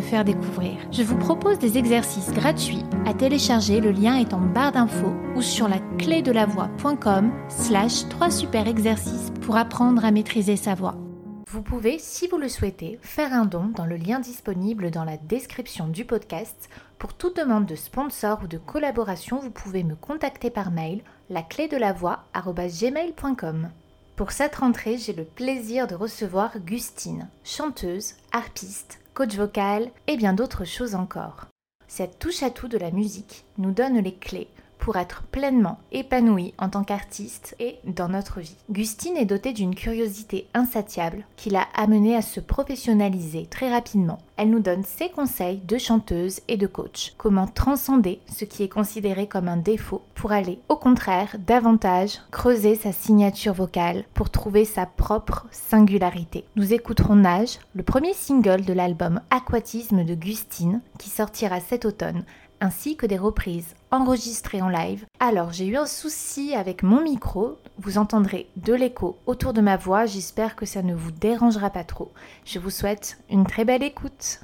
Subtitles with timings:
[0.00, 0.72] faire découvrir.
[0.92, 5.42] Je vous propose des exercices gratuits à télécharger, le lien est en barre d'infos ou
[5.42, 10.74] sur la clé de la voix.com slash 3 super exercices pour apprendre à maîtriser sa
[10.74, 10.96] voix.
[11.48, 15.16] Vous pouvez, si vous le souhaitez, faire un don dans le lien disponible dans la
[15.16, 16.68] description du podcast.
[16.98, 21.42] Pour toute demande de sponsor ou de collaboration, vous pouvez me contacter par mail la
[21.42, 21.92] clé de la.
[24.14, 30.32] Pour cette rentrée, j'ai le plaisir de recevoir Gustine, chanteuse, harpiste, coach vocal et bien
[30.32, 31.44] d'autres choses encore.
[31.88, 34.48] Cette touche à tout de la musique nous donne les clés
[34.80, 38.56] pour être pleinement épanoui en tant qu'artiste et dans notre vie.
[38.70, 44.18] Gustine est dotée d'une curiosité insatiable qui l'a amenée à se professionnaliser très rapidement.
[44.36, 47.12] Elle nous donne ses conseils de chanteuse et de coach.
[47.18, 52.74] Comment transcender ce qui est considéré comme un défaut pour aller au contraire davantage creuser
[52.74, 56.44] sa signature vocale pour trouver sa propre singularité.
[56.56, 62.24] Nous écouterons Nage, le premier single de l'album Aquatisme de Gustine qui sortira cet automne
[62.60, 65.06] ainsi que des reprises enregistrées en live.
[65.18, 69.76] Alors j'ai eu un souci avec mon micro, vous entendrez de l'écho autour de ma
[69.76, 72.10] voix, j'espère que ça ne vous dérangera pas trop.
[72.44, 74.40] Je vous souhaite une très belle écoute.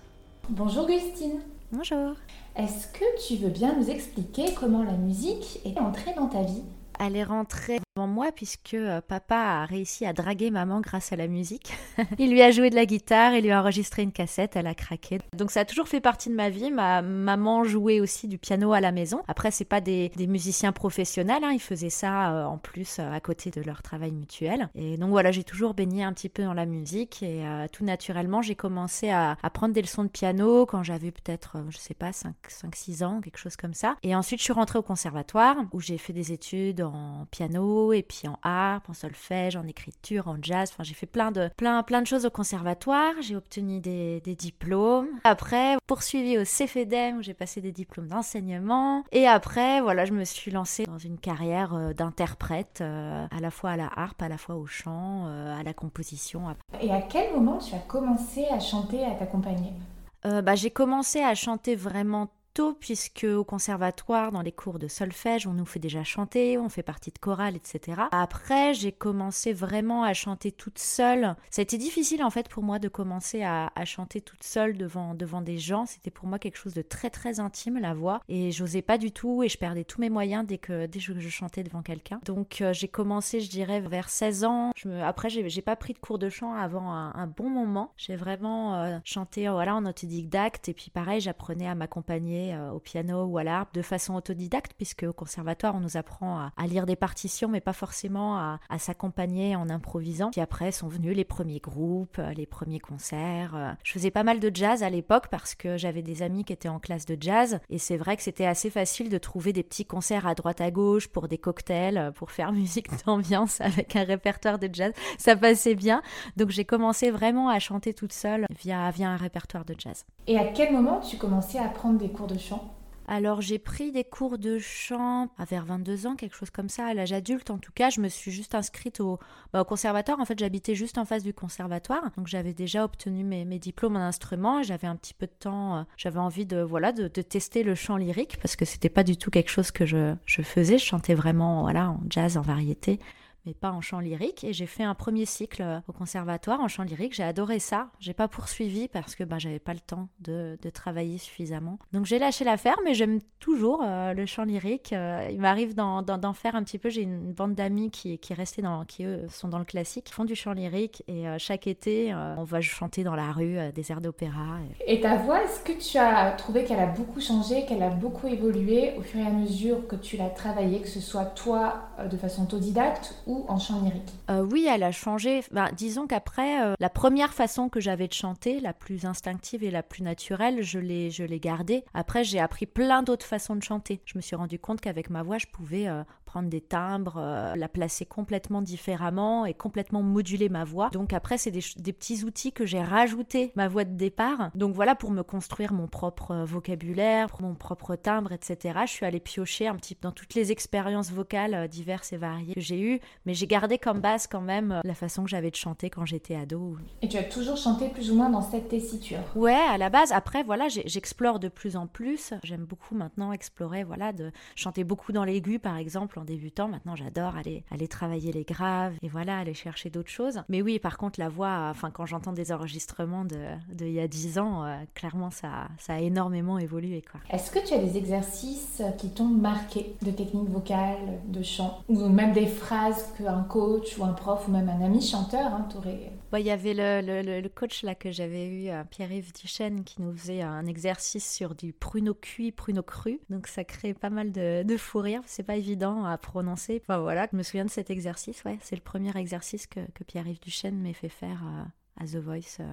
[0.49, 1.41] Bonjour Gustine.
[1.73, 2.15] Bonjour.
[2.57, 6.63] Est-ce que tu veux bien nous expliquer comment la musique est entrée dans ta vie?
[6.99, 11.29] Elle est rentrée moi puisque euh, papa a réussi à draguer maman grâce à la
[11.29, 11.73] musique.
[12.19, 14.75] il lui a joué de la guitare, il lui a enregistré une cassette, elle a
[14.75, 15.21] craqué.
[15.35, 16.71] Donc ça a toujours fait partie de ma vie.
[16.71, 19.23] Ma maman jouait aussi du piano à la maison.
[19.29, 21.53] Après c'est pas des, musiciens professionnels, hein.
[21.53, 24.69] ils faisaient ça euh, en plus euh, à côté de leur travail mutuel.
[24.75, 28.43] Et donc voilà, j'ai toujours baigné un petit peu dans la musique et tout naturellement
[28.43, 33.05] j'ai commencé à, apprendre des leçons de piano quand j'avais peut-être, je sais pas, 5-6
[33.05, 33.97] ans, quelque chose comme ça.
[34.03, 38.03] Et ensuite je suis rentrée au conservatoire où j'ai fait des études en piano et
[38.03, 40.71] puis en harpe, en solfège, en écriture, en jazz.
[40.73, 43.13] Enfin, j'ai fait plein de, plein, plein de choses au conservatoire.
[43.21, 45.09] J'ai obtenu des, diplômes.
[45.25, 49.05] Après, poursuivi au CFEDEM où j'ai passé des diplômes d'enseignement.
[49.13, 53.51] Et après, voilà, je me suis lancée dans une carrière euh, d'interprète, euh, à la
[53.51, 56.45] fois à la harpe, à la fois au chant, euh, à la composition.
[56.81, 59.73] Et à quel moment tu as commencé à chanter, à t'accompagner?
[60.25, 62.31] Bah, j'ai commencé à chanter vraiment
[62.79, 66.83] puisque au conservatoire, dans les cours de solfège, on nous fait déjà chanter, on fait
[66.83, 68.03] partie de chorale, etc.
[68.13, 71.37] Après, j'ai commencé vraiment à chanter toute seule.
[71.51, 75.15] Ça a été difficile en fait pour moi de commencer à, chanter toute seule devant,
[75.15, 75.87] devant des gens.
[75.87, 78.21] C'était pour moi quelque chose de très très intime, la voix.
[78.29, 81.21] Et j'osais pas du tout et je perdais tous mes moyens dès que, dès que
[81.21, 82.21] je chantais devant quelqu'un.
[82.25, 84.73] Donc euh, j'ai commencé, je dirais, vers 16 ans.
[84.77, 85.03] Je me...
[85.03, 87.93] Après, j'ai pas pris de cours de chant avant un, bon moment.
[87.97, 92.79] J'ai vraiment euh, chanté voilà, en autodidacte et puis pareil, j'apprenais à m'accompagner euh, au
[92.79, 96.87] piano ou à l'harpe de façon autodidacte, puisque au conservatoire, on nous apprend à, lire
[96.87, 100.31] des partitions, mais pas forcément à, s'accompagner en improvisant.
[100.31, 103.55] Puis après sont venus les premiers groupes, euh, les premiers concerts.
[103.55, 103.73] Euh.
[103.83, 106.69] Je faisais pas mal de jazz à l'époque parce que j'avais des amis qui étaient
[106.69, 109.87] en classe de jazz, et c'est vrai que c'était assez facile de trouver des petits
[109.87, 114.59] concerts à droite à gauche pour des cocktails, pour faire musique d'ambiance avec un répertoire
[114.59, 114.93] de jazz.
[115.19, 116.03] Ça passait bien.
[116.37, 120.05] Donc j'ai commencé vraiment à chanter toute seule via, via un répertoire de jazz.
[120.27, 122.36] Et à quel moment tu commençais à prendre des cours de
[123.09, 126.87] alors j'ai pris des cours de chant à vers 22 ans, quelque chose comme ça,
[126.87, 127.89] à l'âge adulte en tout cas.
[127.89, 129.21] Je me suis juste inscrite au,
[129.53, 130.19] bah, conservatoire.
[130.19, 134.01] En fait, j'habitais juste en face du conservatoire, donc j'avais déjà obtenu mes, diplômes en
[134.01, 134.63] instrument.
[134.63, 137.97] J'avais un petit peu de temps, euh, j'avais envie de voilà de, tester le chant
[137.97, 140.79] lyrique parce que c'était pas du tout quelque chose que je, je faisais.
[140.79, 142.99] Je chantais vraiment voilà en jazz, en variété
[143.47, 144.45] mais pas en chant lyrique.
[144.45, 147.15] Et j'ai fait un premier cycle euh, au conservatoire en chant lyrique.
[147.15, 147.89] J'ai adoré ça.
[148.01, 151.79] J'ai pas poursuivi parce que bah, j'avais pas le temps de, de travailler suffisamment.
[151.93, 154.93] Donc j'ai lâché l'affaire, mais j'aime toujours euh, le chant lyrique.
[154.93, 156.05] Euh, il m'arrive d'en,
[156.35, 156.91] faire un petit peu.
[156.91, 160.13] J'ai une bande d'amis qui, qui est dans, qui eux sont dans le classique, qui
[160.13, 161.05] font du chant lyrique.
[161.07, 164.59] Et chaque été, on va chanter dans la rue des airs d'opéra.
[164.87, 165.01] Et...
[165.01, 168.95] ta voix, est-ce que tu as trouvé qu'elle a beaucoup changé, qu'elle a beaucoup évolué
[168.99, 172.43] au fur et à mesure que tu l'as travaillée, que ce soit toi de façon
[172.43, 175.43] autodidacte ou en chant lyrique euh, Oui, elle a changé.
[175.51, 179.71] Ben, disons qu'après, euh, la première façon que j'avais de chanter, la plus instinctive et
[179.71, 181.85] la plus naturelle, je l'ai, je l'ai gardée.
[181.95, 184.01] Après, j'ai appris plein d'autres façons de chanter.
[184.05, 187.21] Je me suis rendu compte qu'avec ma voix, je pouvais euh, prendre des timbres,
[187.57, 190.91] la placer complètement différemment et complètement moduler ma voix.
[190.91, 194.51] Donc après, c'est des, des petits outils que j'ai rajoutés ma voix de départ.
[194.55, 198.81] Donc voilà, pour me construire mon propre vocabulaire, mon propre timbre, etc.
[198.87, 202.55] Je suis allée piocher un petit peu dans toutes les expériences vocales diverses et variées
[202.55, 205.57] que j'ai eues, mais j'ai gardé comme base quand même la façon que j'avais de
[205.57, 206.77] chanter quand j'étais ado.
[207.03, 210.13] Et tu as toujours chanté plus ou moins dans cette tessiture Ouais, à la base.
[210.13, 212.33] Après, voilà, j'explore de plus en plus.
[212.43, 216.69] J'aime beaucoup maintenant explorer, voilà, de chanter beaucoup dans l'aigu, par exemple, en débutant.
[216.69, 220.41] Maintenant, j'adore aller, aller travailler les graves et voilà, aller chercher d'autres choses.
[220.49, 223.37] Mais oui, par contre, la voix, enfin, quand j'entends des enregistrements de,
[223.73, 227.21] de il y a 10 ans, euh, clairement, ça, ça a énormément évolué, quoi.
[227.31, 232.09] Est-ce que tu as des exercices qui t'ont marqué de technique vocale, de chant, ou
[232.09, 236.13] même des phrases qu'un coach ou un prof ou même un ami chanteur hein, t'aurait
[236.39, 240.17] il y avait le, le, coach là que j'avais eu, euh, Pierre-Yves Duchesne, qui nous
[240.17, 243.21] faisait un exercice sur du pruneau cuit, pruneau cru.
[243.31, 245.23] Donc ça crée pas mal de, de fou rire.
[245.27, 246.83] C'est pas évident à prononcer.
[246.83, 248.45] Enfin voilà, je me souviens de cet exercice.
[248.45, 251.43] Ouais, c'est le premier exercice que, que Pierre-Yves Duchesne m'a fait faire.
[251.45, 251.65] Euh,
[251.99, 252.59] à The Voice.
[252.61, 252.65] Euh.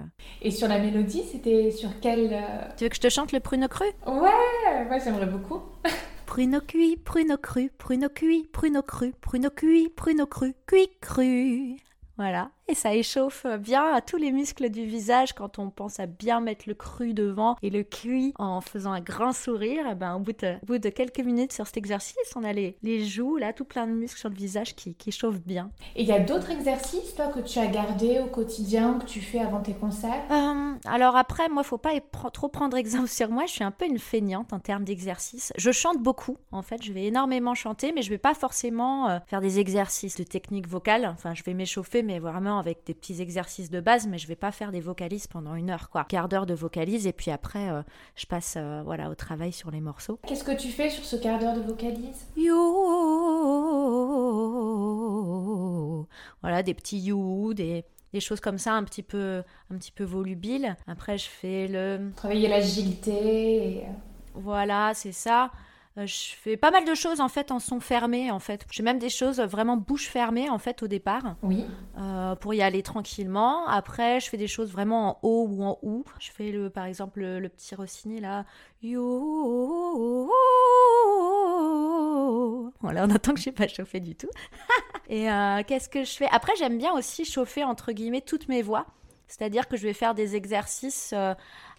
[0.42, 2.28] Et sur la mélodie, c'était sur quel...
[2.76, 3.86] Tu veux que je te chante le pruneau cru?
[4.06, 5.62] Ouais, ouais j'aimerais beaucoup.
[6.26, 11.76] pruneau cuit, pruneau cru, pruneau cuit, pruneau cru, pruneau cuit, pruneau cru, cuit cru.
[12.16, 12.50] Voilà.
[12.66, 16.40] Et ça échauffe bien à tous les muscles du visage quand on pense à bien
[16.40, 19.86] mettre le cru devant et le cuit en faisant un grand sourire.
[19.86, 22.42] Et eh ben, au, bout de, au bout de quelques minutes sur cet exercice, on
[22.42, 25.42] a les, les joues, là, tout plein de muscles sur le visage qui, qui chauffent
[25.42, 25.70] bien.
[25.94, 29.20] Et il y a d'autres exercices, toi, que tu as gardés au quotidien, que tu
[29.20, 30.24] fais avant tes concerts?
[30.30, 31.92] Euh, Alors après, moi, faut pas
[32.32, 33.44] trop prendre exemple sur moi.
[33.46, 35.52] Je suis un peu une feignante en termes d'exercices.
[35.58, 36.82] Je chante beaucoup, en fait.
[36.82, 40.66] Je vais énormément chanter, mais je vais pas forcément euh, faire des exercices de technique
[40.66, 41.06] vocale.
[41.12, 44.36] Enfin, je vais m'échauffer mais vraiment avec des petits exercices de base, mais je vais
[44.36, 46.04] pas faire des vocalises pendant une heure, quoi.
[46.04, 47.82] Quart d'heure de vocalise et puis après, euh,
[48.16, 50.18] je passe euh, voilà au travail sur les morceaux.
[50.26, 52.86] Qu'est-ce que tu fais sur ce quart d'heure de vocalise You
[56.42, 59.42] Voilà, des petits you, des des choses comme ça un petit peu
[59.72, 60.76] un petit peu volubiles.
[60.86, 63.56] Après, je fais le travailler l'agilité.
[63.56, 63.82] Et...
[64.34, 65.50] Voilà, c'est ça.
[65.96, 68.66] Euh, je fais pas mal de choses en fait en son fermé en fait.
[68.70, 71.36] J'ai même des choses vraiment bouche fermée en fait au départ.
[71.42, 71.64] Oui.
[71.98, 73.64] Euh, pour y aller tranquillement.
[73.66, 76.04] Après, je fais des choses vraiment en haut ou en ou.
[76.18, 78.44] Je fais le par exemple le, petit Rossini là.
[78.82, 80.30] Yo.
[82.80, 84.30] Voilà, on attend que je suis pas chauffée du tout.
[85.08, 86.28] Et euh, qu'est-ce que je fais?
[86.32, 88.86] Après, j'aime bien aussi chauffer entre guillemets toutes mes voix.
[89.28, 91.14] C'est-à-dire que je vais faire des exercices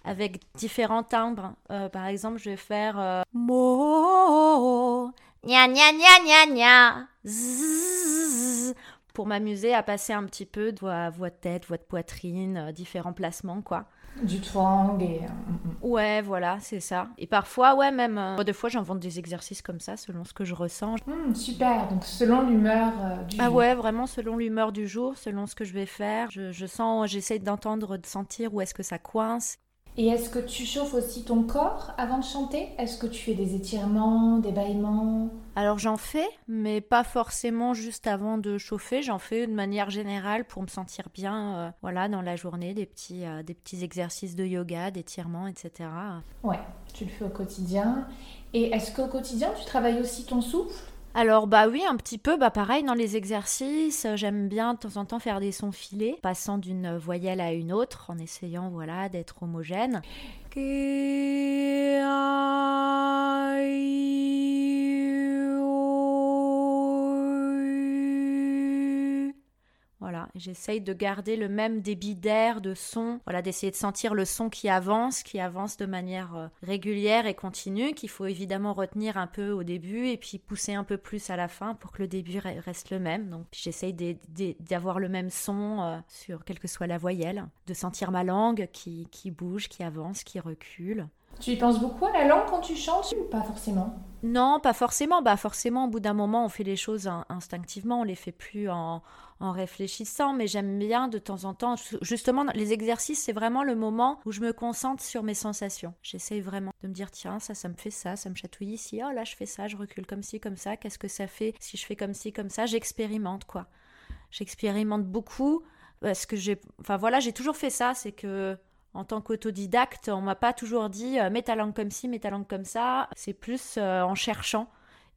[0.05, 1.53] avec différents timbres.
[1.71, 5.11] Euh, par exemple, je vais faire euh, mo,
[5.43, 7.07] nya nya nya nya nya,
[9.13, 12.57] pour m'amuser à passer un petit peu de voix, voix de tête, voix de poitrine,
[12.57, 13.85] euh, différents placements, quoi.
[14.21, 15.21] Du twang et...
[15.21, 15.75] Mm, mm.
[15.81, 17.09] Ouais, voilà, c'est ça.
[17.17, 18.17] Et parfois, ouais, même...
[18.17, 20.95] Euh, des fois, j'invente des exercices comme ça, selon ce que je ressens.
[21.05, 22.91] Mm, super, donc selon l'humeur
[23.27, 23.51] du ah jour.
[23.51, 26.31] Ah ouais, vraiment selon l'humeur du jour, selon ce que je vais faire.
[26.31, 29.57] Je, je sens, j'essaie d'entendre, de sentir où est-ce que ça coince.
[29.97, 32.67] Et est-ce que tu chauffes aussi ton corps avant de chanter?
[32.77, 35.29] Est-ce que tu fais des étirements, des bâillements?
[35.55, 39.01] Alors j'en fais, mais pas forcément juste avant de chauffer.
[39.01, 42.85] J'en fais de manière générale pour me sentir bien, euh, voilà, dans la journée, des
[42.85, 45.89] petits, euh, des petits exercices de yoga, d'étirements, etc.
[46.43, 46.59] Ouais,
[46.93, 48.05] tu le fais au quotidien.
[48.53, 50.83] Et est-ce qu'au quotidien tu travailles aussi ton souffle?
[51.17, 54.79] Alors bah oui, un petit peu, bah pareil dans les exercices, euh, j'aime bien de
[54.79, 58.69] temps en temps faire des sons filés, passant d'une voyelle à une autre, en essayant
[58.69, 60.01] voilà d'être homogène.
[70.05, 74.23] Voilà, j'essaye de garder le même débit d'air, de son, voilà, d'essayer de sentir le
[74.23, 79.17] son qui avance, qui avance de manière euh, régulière et continue, qu'il faut évidemment retenir
[79.17, 82.03] un peu au début et puis pousser un peu plus à la fin pour que
[82.03, 83.31] le début reste le même.
[83.31, 83.95] Donc j'essaye
[84.59, 88.69] d'avoir le même son euh, sur quelle que soit la voyelle, de sentir ma langue
[88.71, 91.07] qui, qui bouge, qui avance, qui recule.
[91.39, 93.95] Tu y penses beaucoup à la langue quand tu chantes ou pas forcément?
[94.23, 95.21] Non, pas forcément.
[95.21, 98.69] Bah forcément, au bout d'un moment, on fait les choses instinctivement, on les fait plus
[98.69, 99.03] en,
[99.39, 103.75] en réfléchissant, mais j'aime bien de temps en temps, justement, les exercices, c'est vraiment le
[103.75, 105.93] moment où je me concentre sur mes sensations.
[106.01, 109.01] J'essaye vraiment de me dire, tiens, ça, ça me fait ça, ça me chatouille ici,
[109.05, 111.53] oh là, je fais ça, je recule comme ci, comme ça, qu'est-ce que ça fait
[111.59, 113.67] si je fais comme ci, comme ça, j'expérimente, quoi.
[114.31, 115.61] J'expérimente beaucoup,
[115.99, 118.57] parce que j'ai, enfin voilà, j'ai toujours fait ça, c'est que
[118.95, 122.19] en tant qu'autodidacte, on m'a pas toujours dit euh, mets ta langue comme ci, mets
[122.19, 123.09] ta langue comme ça.
[123.15, 124.69] C'est plus euh, en cherchant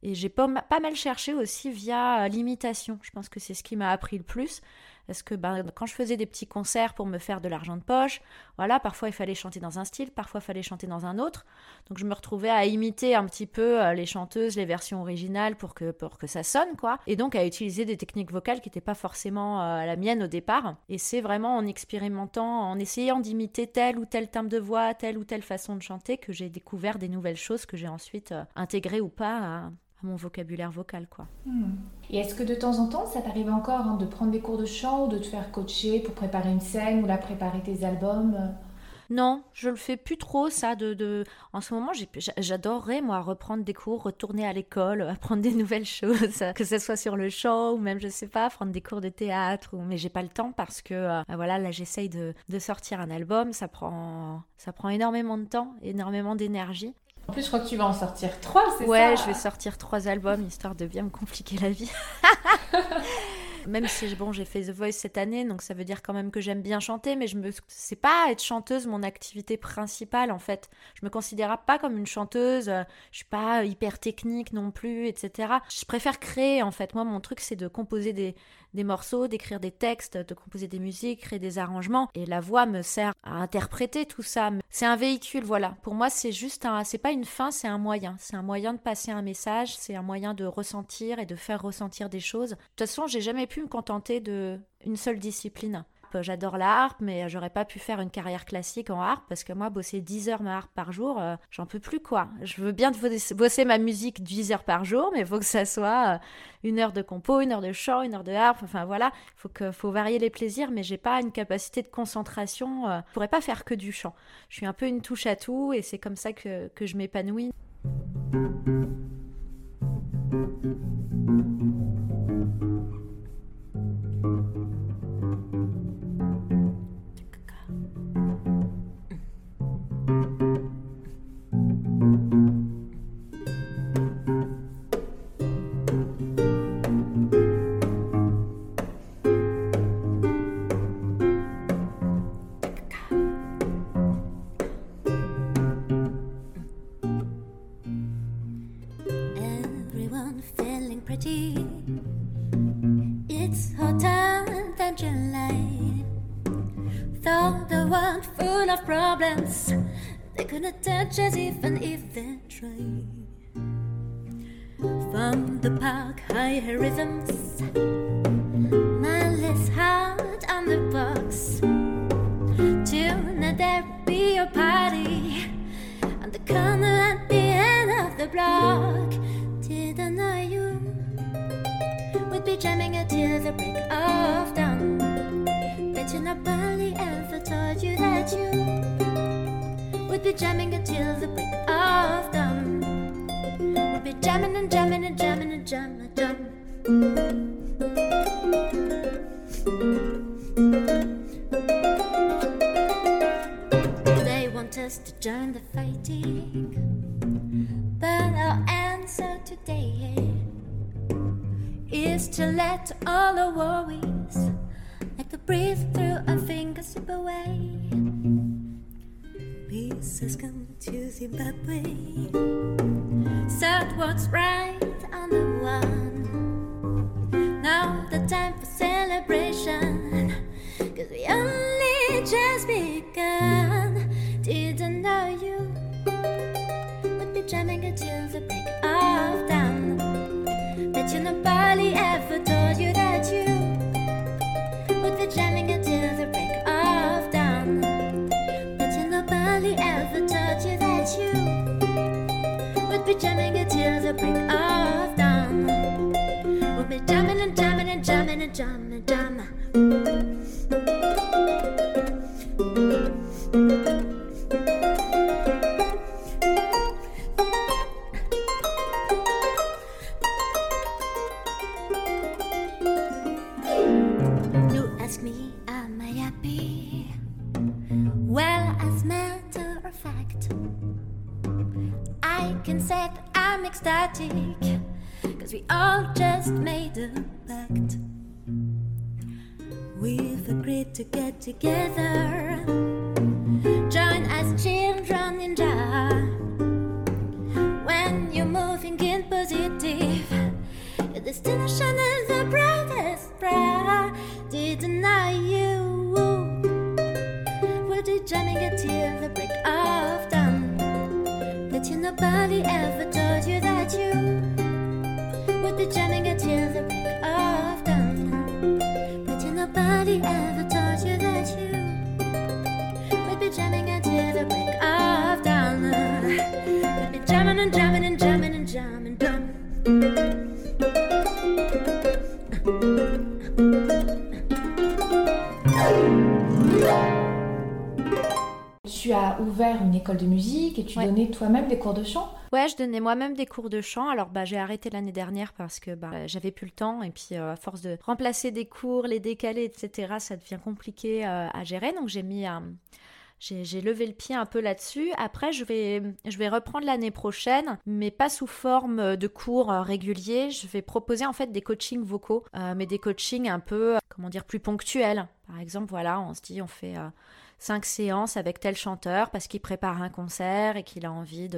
[0.03, 2.99] Et j'ai pas, pas mal cherché aussi via l'imitation.
[3.01, 4.61] Je pense que c'est ce qui m'a appris le plus.
[5.09, 7.81] Parce que ben, quand je faisais des petits concerts pour me faire de l'argent de
[7.81, 8.21] poche,
[8.57, 11.47] voilà, parfois il fallait chanter dans un style, parfois il fallait chanter dans un autre.
[11.87, 15.55] Donc je me retrouvais à imiter un petit peu euh, les chanteuses, les versions originales
[15.55, 16.99] pour que, pour ça sonne, quoi.
[17.07, 20.27] Et donc à utiliser des techniques vocales qui n'étaient pas forcément euh, la mienne au
[20.27, 20.75] départ.
[20.89, 25.17] Et c'est vraiment en expérimentant, en essayant d'imiter tel ou tel timbre de voix, telle
[25.17, 28.43] ou telle façon de chanter que j'ai découvert des nouvelles choses que j'ai ensuite euh,
[28.55, 29.71] intégrées ou pas à,
[30.03, 31.27] mon vocabulaire vocal, quoi.
[31.45, 31.71] Hmm.
[32.09, 34.57] Et est-ce que de temps en temps, ça t'arrive encore hein, de prendre des cours
[34.57, 37.83] de chant ou de te faire coacher pour préparer une scène ou la préparer tes
[37.83, 38.35] albums?
[39.09, 40.75] Non, je le fais plus trop ça.
[40.75, 41.23] De, de...
[41.51, 41.91] En ce moment,
[42.37, 46.95] j'adorerais moi reprendre des cours, retourner à l'école, apprendre des nouvelles choses, que ce soit
[46.95, 49.71] sur le chant ou même je sais pas, prendre des cours de théâtre.
[49.73, 49.81] Ou...
[49.81, 53.09] Mais j'ai pas le temps parce que euh, voilà, là j'essaye de, de, sortir un
[53.09, 56.93] album, ça prend ça prend énormément de temps, énormément d'énergie.
[57.29, 59.35] En plus, je crois que tu vas en sortir trois, c'est ça Ouais, je vais
[59.35, 61.91] sortir trois albums histoire de bien me compliquer la vie.
[63.67, 66.31] même si bon, j'ai fait The Voice cette année, donc ça veut dire quand même
[66.31, 70.39] que j'aime bien chanter, mais je me, c'est pas être chanteuse mon activité principale en
[70.39, 70.69] fait.
[70.95, 72.65] Je me considère pas comme une chanteuse,
[73.11, 75.53] je suis pas hyper technique non plus, etc.
[75.69, 76.93] Je préfère créer en fait.
[76.93, 78.35] Moi, mon truc, c'est de composer des,
[78.73, 82.09] des morceaux, d'écrire des textes, de composer des musiques, créer des arrangements.
[82.13, 84.51] Et la voix me sert à interpréter tout ça.
[84.69, 85.75] C'est un véhicule, voilà.
[85.81, 88.15] Pour moi, c'est juste un, c'est pas une fin, c'est un moyen.
[88.19, 91.61] C'est un moyen de passer un message, c'est un moyen de ressentir et de faire
[91.61, 92.51] ressentir des choses.
[92.51, 95.83] De toute façon, j'ai jamais pu me contenter de une seule discipline.
[96.21, 99.53] J'adore la harpe, mais j'aurais pas pu faire une carrière classique en harpe parce que
[99.53, 102.29] moi, bosser 10 heures ma harpe par jour, euh, j'en peux plus quoi.
[102.41, 102.91] Je veux bien
[103.35, 106.17] bosser ma musique 10 heures par jour, mais il faut que ça soit euh,
[106.63, 108.61] une heure de compo, une heure de chant, une heure de harpe.
[108.63, 111.89] Enfin voilà, il faut, que, faut varier les plaisirs, mais j'ai pas une capacité de
[111.89, 112.89] concentration.
[112.89, 114.15] Euh, je pourrais pas faire que du chant.
[114.49, 116.97] Je suis un peu une touche à tout et c'est comme ça que, que je
[116.97, 117.51] m'épanouis.
[166.59, 167.38] hear her rhythms
[220.19, 221.81] Francisco to Zimbabwe.
[223.47, 224.58] Said what's right.
[301.41, 304.13] Christina Chanel, the brightest bride,
[304.49, 306.11] did deny you.
[307.63, 310.75] We're well, jamming until the break of dawn.
[311.71, 317.85] But you nobody ever told you that you would be jamming until the break of
[317.85, 319.23] dawn.
[319.25, 325.18] But you nobody ever told you that you would be jamming until the break of
[339.59, 342.33] ouvert une école de musique et tu donnais toi-même des cours de chant?
[342.53, 344.07] Ouais, je donnais moi-même des cours de chant.
[344.07, 347.29] Alors bah, j'ai arrêté l'année dernière parce que bah, j'avais plus le temps et puis
[347.33, 351.63] euh, à force de remplacer des cours, les décaler, etc., ça devient compliqué euh, à
[351.65, 351.91] gérer.
[351.91, 352.63] Donc j'ai mis un
[353.39, 355.11] j'ai levé le pied un peu là-dessus.
[355.17, 359.81] Après, je vais, je vais reprendre l'année prochaine, mais pas sous forme de cours euh,
[359.81, 360.51] réguliers.
[360.51, 363.99] Je vais proposer en fait des coachings vocaux, euh, mais des coachings un peu, euh,
[364.09, 365.27] comment dire, plus ponctuels.
[365.47, 366.95] Par exemple, voilà, on se dit, on fait
[367.59, 371.49] cinq séances avec tel chanteur parce qu'il prépare un concert et qu'il a envie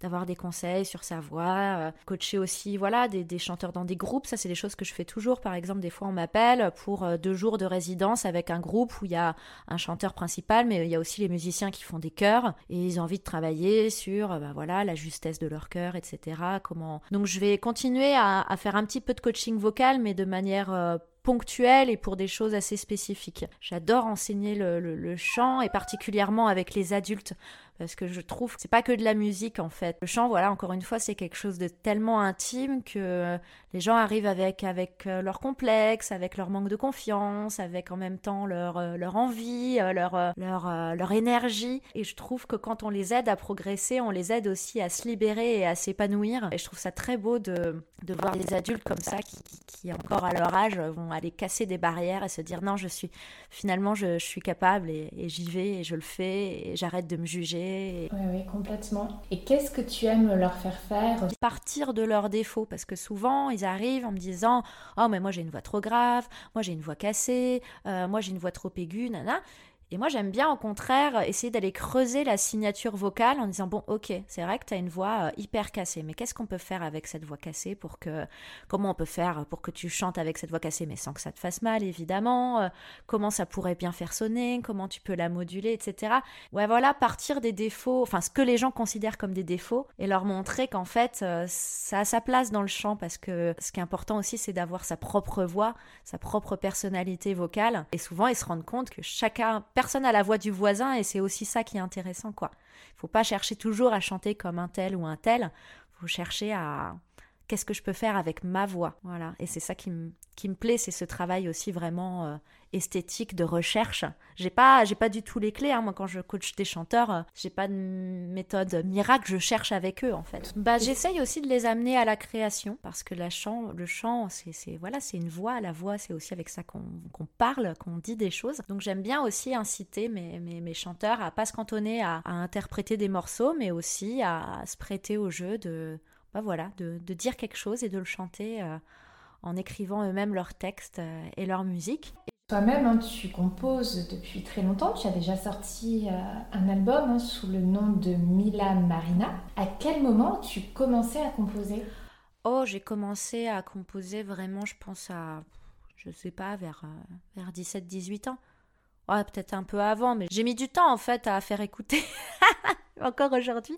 [0.00, 1.76] d'avoir des conseils sur sa voix.
[1.78, 4.26] Euh, coacher aussi, voilà, des, chanteurs dans des groupes.
[4.26, 5.40] Ça, c'est des choses que je fais toujours.
[5.40, 9.00] Par exemple, des fois, on m'appelle pour euh, deux jours de résidence avec un groupe
[9.00, 9.34] où il y a
[9.68, 12.76] un chanteur principal, mais il y a aussi les musiciens qui font des chœurs et
[12.76, 16.40] ils ont envie de travailler sur, bah, voilà, la justesse de leur chœur, etc.
[16.62, 17.00] Comment.
[17.10, 20.98] Donc, je vais continuer à, faire un petit peu de coaching vocal, mais de manière
[21.26, 23.46] ponctuelles et pour des choses assez spécifiques.
[23.60, 27.32] J'adore enseigner le, chant et particulièrement avec les adultes
[27.78, 29.96] parce que je trouve que c'est pas que de la musique en fait.
[30.00, 33.38] Le chant, voilà, encore une fois, c'est quelque chose de tellement intime que
[33.72, 37.96] les gens arrivent avec avec euh, leur complexe, avec leur manque de confiance, avec en
[37.96, 41.82] même temps leur euh, leur envie, euh, leur leur leur énergie.
[41.94, 44.88] Et je trouve que quand on les aide à progresser, on les aide aussi à
[44.88, 46.48] se libérer et à s'épanouir.
[46.52, 49.92] Et je trouve ça très beau de de voir des adultes comme ça qui, qui,
[49.92, 53.10] encore à leur âge vont aller casser des barrières et se dire non, je suis
[53.50, 57.06] finalement je, je suis capable et, et j'y vais et je le fais et j'arrête
[57.06, 57.65] de me juger
[58.12, 59.08] oui, oui, complètement.
[59.30, 63.50] Et qu'est-ce que tu aimes leur faire faire Partir de leurs défauts, parce que souvent,
[63.50, 64.62] ils arrivent en me disant
[64.96, 68.20] Oh, mais moi j'ai une voix trop grave, moi j'ai une voix cassée, euh, moi
[68.20, 69.40] j'ai une voix trop aiguë, nana.
[69.92, 73.84] Et moi, j'aime bien, au contraire, essayer d'aller creuser la signature vocale en disant, bon,
[73.86, 76.58] ok, c'est vrai que tu as une voix euh, hyper cassée, mais qu'est-ce qu'on peut
[76.58, 78.26] faire avec cette voix cassée pour que,
[78.66, 81.20] comment on peut faire pour que tu chantes avec cette voix cassée, mais sans que
[81.20, 82.68] ça te fasse mal, évidemment, euh,
[83.06, 86.14] comment ça pourrait bien faire sonner, comment tu peux la moduler, etc.
[86.52, 90.08] Ouais, voilà, partir des défauts, enfin, ce que les gens considèrent comme des défauts, et
[90.08, 93.70] leur montrer qu'en fait, euh, ça a sa place dans le chant, parce que ce
[93.70, 98.26] qui est important aussi, c'est d'avoir sa propre voix, sa propre personnalité vocale, et souvent,
[98.26, 101.44] ils se rendent compte que chacun personne à la voix du voisin et c'est aussi
[101.44, 102.50] ça qui est intéressant quoi.
[102.96, 105.52] Faut pas chercher toujours à chanter comme un tel ou un tel,
[106.00, 106.96] faut chercher à
[107.48, 108.98] qu'est-ce que je peux faire avec ma voix.
[109.02, 112.36] Voilà, et c'est ça qui me qui me plaît, c'est ce travail aussi vraiment euh,
[112.72, 114.04] esthétique de recherche.
[114.36, 115.72] J'ai pas, j'ai pas du tout les clés.
[115.72, 115.80] Hein.
[115.80, 119.24] Moi, quand je coach des chanteurs, euh, j'ai pas de méthode miracle.
[119.30, 120.52] Je cherche avec eux, en fait.
[120.54, 124.28] Bah, j'essaye aussi de les amener à la création parce que la chant, le chant,
[124.28, 125.60] c'est, c'est voilà, c'est une voix.
[125.60, 126.82] La voix, c'est aussi avec ça qu'on,
[127.38, 128.60] parle, qu'on dit des choses.
[128.68, 132.32] Donc, j'aime bien aussi inciter mes, mes, mes, chanteurs à pas se cantonner à, à,
[132.32, 135.98] interpréter des morceaux, mais aussi à, se prêter au jeu de,
[136.34, 138.62] bah voilà, de, de, dire quelque chose et de le chanter.
[138.62, 138.78] Euh,
[139.46, 142.14] en écrivant eux-mêmes leurs textes euh, et leur musique.
[142.48, 144.92] Toi-même, hein, tu composes depuis très longtemps.
[144.92, 146.12] Tu as déjà sorti euh,
[146.52, 149.34] un album hein, sous le nom de Mila Marina.
[149.56, 151.84] À quel moment tu commençais à composer?
[152.44, 155.42] Oh, j'ai commencé à composer vraiment, je pense à,
[155.96, 156.82] je sais pas, vers,
[157.34, 158.38] vers 17-18 ans.
[159.08, 162.02] Ouais, peut-être un peu avant, mais j'ai mis du temps en fait à faire écouter.
[163.00, 163.76] Encore aujourd'hui,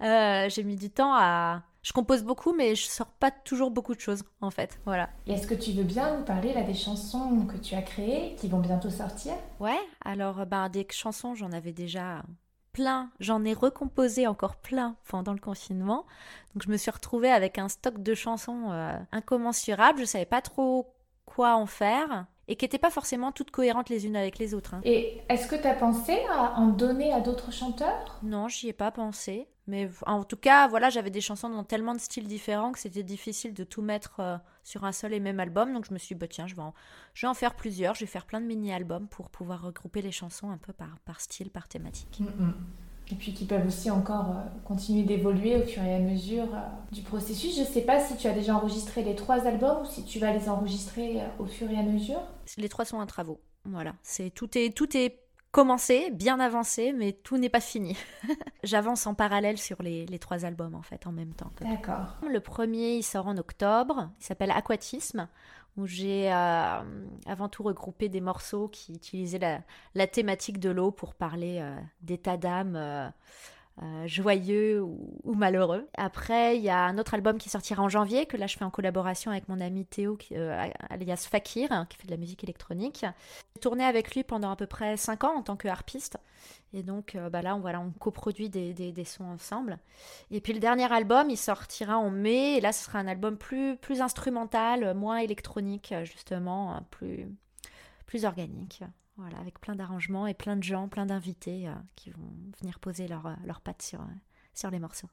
[0.00, 4.00] j'ai mis du temps à, je compose beaucoup, mais je sors pas toujours beaucoup de
[4.00, 4.80] choses, en fait.
[4.86, 5.08] Voilà.
[5.28, 8.48] Est-ce que tu veux bien nous parler là des chansons que tu as créées, qui
[8.48, 9.34] vont bientôt sortir?
[9.60, 9.78] Ouais.
[10.04, 12.24] Alors, ben, des chansons, j'en avais déjà
[12.72, 13.12] plein.
[13.20, 16.06] J'en ai recomposé encore plein pendant le confinement.
[16.54, 20.00] Donc, je me suis retrouvée avec un stock de chansons euh, incommensurable.
[20.00, 20.92] Je savais pas trop
[21.24, 24.74] quoi en faire et qui n'étaient pas forcément toutes cohérentes les unes avec les autres.
[24.74, 24.80] Hein.
[24.84, 28.18] Et est-ce que tu as pensé à en donner à d'autres chanteurs?
[28.22, 29.48] Non, j'y ai pas pensé.
[29.68, 33.02] Mais en tout cas, voilà, j'avais des chansons dans tellement de styles différents que c'était
[33.02, 35.72] difficile de tout mettre euh, sur un seul et même album.
[35.74, 36.72] Donc je me suis dit, bah, tiens, je vais, en,
[37.14, 37.94] je vais en faire plusieurs.
[37.94, 41.20] Je vais faire plein de mini-albums pour pouvoir regrouper les chansons un peu par, par
[41.20, 42.20] style, par thématique.
[42.20, 42.54] Mm, mm.
[43.10, 46.58] Et puis qui peuvent aussi encore euh, continuer d'évoluer au fur et à mesure euh,
[46.92, 47.54] du processus.
[47.56, 50.18] Je ne sais pas si tu as déjà enregistré les trois albums ou si tu
[50.18, 52.20] vas les enregistrer au fur et à mesure.
[52.58, 53.40] Les trois sont en travaux.
[53.64, 57.96] Voilà, c'est tout est tout est commencé, bien avancé, mais tout n'est pas fini.
[58.62, 61.50] J'avance en parallèle sur les, trois albums en fait en même temps.
[61.62, 62.18] D'accord.
[62.30, 65.28] Le premier, il sort en octobre, il s'appelle Aquatisme.
[65.76, 69.60] Où j'ai avant tout regroupé des morceaux qui utilisaient la,
[69.94, 71.62] la thématique de l'eau pour parler
[72.00, 73.12] d'état d'âme
[73.82, 75.86] euh, joyeux ou, malheureux.
[75.98, 78.64] Après, il y a un autre album qui sortira en janvier, que là je fais
[78.64, 82.42] en collaboration avec mon ami Théo, euh, alias Fakir, hein, qui fait de la musique
[82.42, 83.04] électronique.
[83.54, 86.16] J'ai tourné avec lui pendant à peu près 5 ans en tant que harpiste.
[86.72, 89.78] Et donc euh, bah là, on, on coproduit des, des, sons ensemble.
[90.30, 92.56] Et puis le dernier album, il sortira en mai.
[92.56, 97.28] Et là, ce sera un album plus, plus instrumental, moins électronique, justement, plus,
[98.06, 98.82] plus organique.
[99.16, 103.08] Voilà, avec plein d'arrangements et plein de gens, plein d'invités euh, qui vont venir poser
[103.08, 103.98] leurs leur pattes euh,
[104.52, 105.08] sur les morceaux.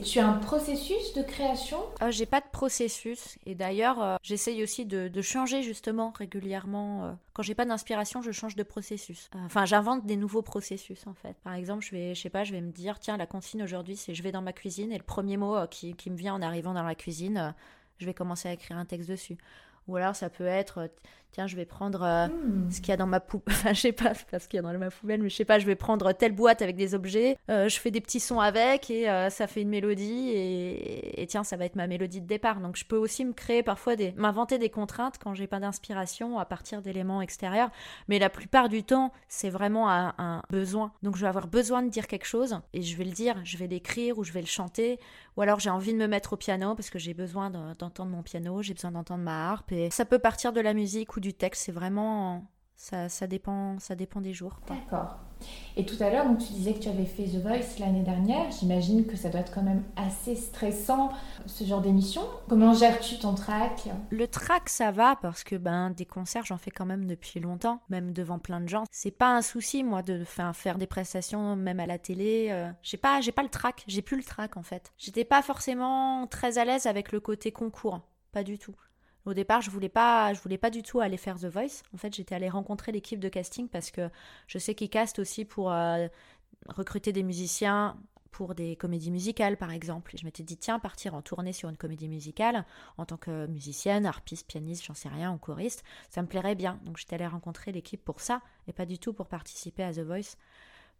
[0.00, 1.78] Tu as un processus de création?
[2.02, 3.38] Euh, J'ai pas de processus.
[3.46, 7.04] Et d'ailleurs, euh, j'essaye aussi de, changer justement régulièrement.
[7.04, 7.12] Euh.
[7.32, 9.30] quand j'ai pas d'inspiration, je change de processus.
[9.44, 11.36] Enfin, j'invente des nouveaux processus en fait.
[11.44, 13.96] Par exemple, je vais, je sais pas, je vais me dire, tiens, la consigne aujourd'hui,
[13.96, 16.42] c'est je vais dans ma cuisine et le premier mot qui, qui, me vient en
[16.42, 17.54] arrivant dans la cuisine,
[17.98, 19.36] je vais commencer à écrire un texte dessus.
[19.88, 20.90] Ou alors ça peut être,
[21.32, 22.70] tiens, je vais prendre euh, Hmm.
[22.70, 24.56] ce qu'il y a dans ma poubelle, enfin, je sais pas, c'est pas ce qu'il
[24.56, 26.76] y a dans ma poubelle, mais je sais pas, je vais prendre telle boîte avec
[26.76, 30.30] des objets, euh, je fais des petits sons avec et euh, ça fait une mélodie
[30.30, 32.60] et, et tiens, ça va être ma mélodie de départ.
[32.60, 36.38] Donc je peux aussi me créer parfois des, m'inventer des contraintes quand j'ai pas d'inspiration
[36.38, 37.70] à partir d'éléments extérieurs,
[38.08, 40.92] mais la plupart du temps, c'est vraiment un, un besoin.
[41.02, 43.56] Donc je vais avoir besoin de dire quelque chose et je vais le dire, je
[43.56, 44.98] vais l'écrire ou je vais le chanter,
[45.36, 48.10] ou alors j'ai envie de me mettre au piano parce que j'ai besoin de- d'entendre
[48.10, 51.19] mon piano, j'ai besoin d'entendre ma harpe et ça peut partir de la musique ou
[51.20, 52.44] du texte, c'est vraiment
[52.76, 54.58] ça, ça dépend ça dépend des jours.
[54.66, 55.18] D'accord.
[55.76, 58.50] Et tout à l'heure, tu disais que tu avais fait The Voice l'année dernière.
[58.50, 61.10] J'imagine que ça doit être quand même assez stressant,
[61.46, 62.22] ce genre d'émission.
[62.48, 63.88] Comment gères-tu ton track?
[64.10, 67.80] Le track ça va parce que ben des concerts j'en fais quand même depuis longtemps,
[67.88, 68.84] même devant plein de gens.
[68.90, 72.48] C'est pas un souci moi de faire, faire des prestations même à la télé.
[72.50, 74.92] euh, j'ai pas j'ai pas le track, j'ai plus le track en fait.
[74.98, 78.00] J'étais pas forcément très à l'aise avec le côté concours,
[78.32, 78.74] pas du tout.
[79.30, 81.84] Au départ, je voulais pas, je voulais pas du tout aller faire The Voice.
[81.94, 84.10] En fait, j'étais allée rencontrer l'équipe de casting parce que
[84.48, 86.08] je sais qu'ils castent aussi pour euh,
[86.66, 87.96] recruter des musiciens
[88.32, 90.14] pour des comédies musicales, par exemple.
[90.14, 92.64] Et je m'étais dit, tiens, partir en tournée sur une comédie musicale
[92.98, 96.80] en tant que musicienne, harpiste, pianiste, j'en sais rien, ou choriste, ça me plairait bien.
[96.84, 100.00] Donc j'étais allée rencontrer l'équipe pour ça et pas du tout pour participer à The
[100.00, 100.36] Voice.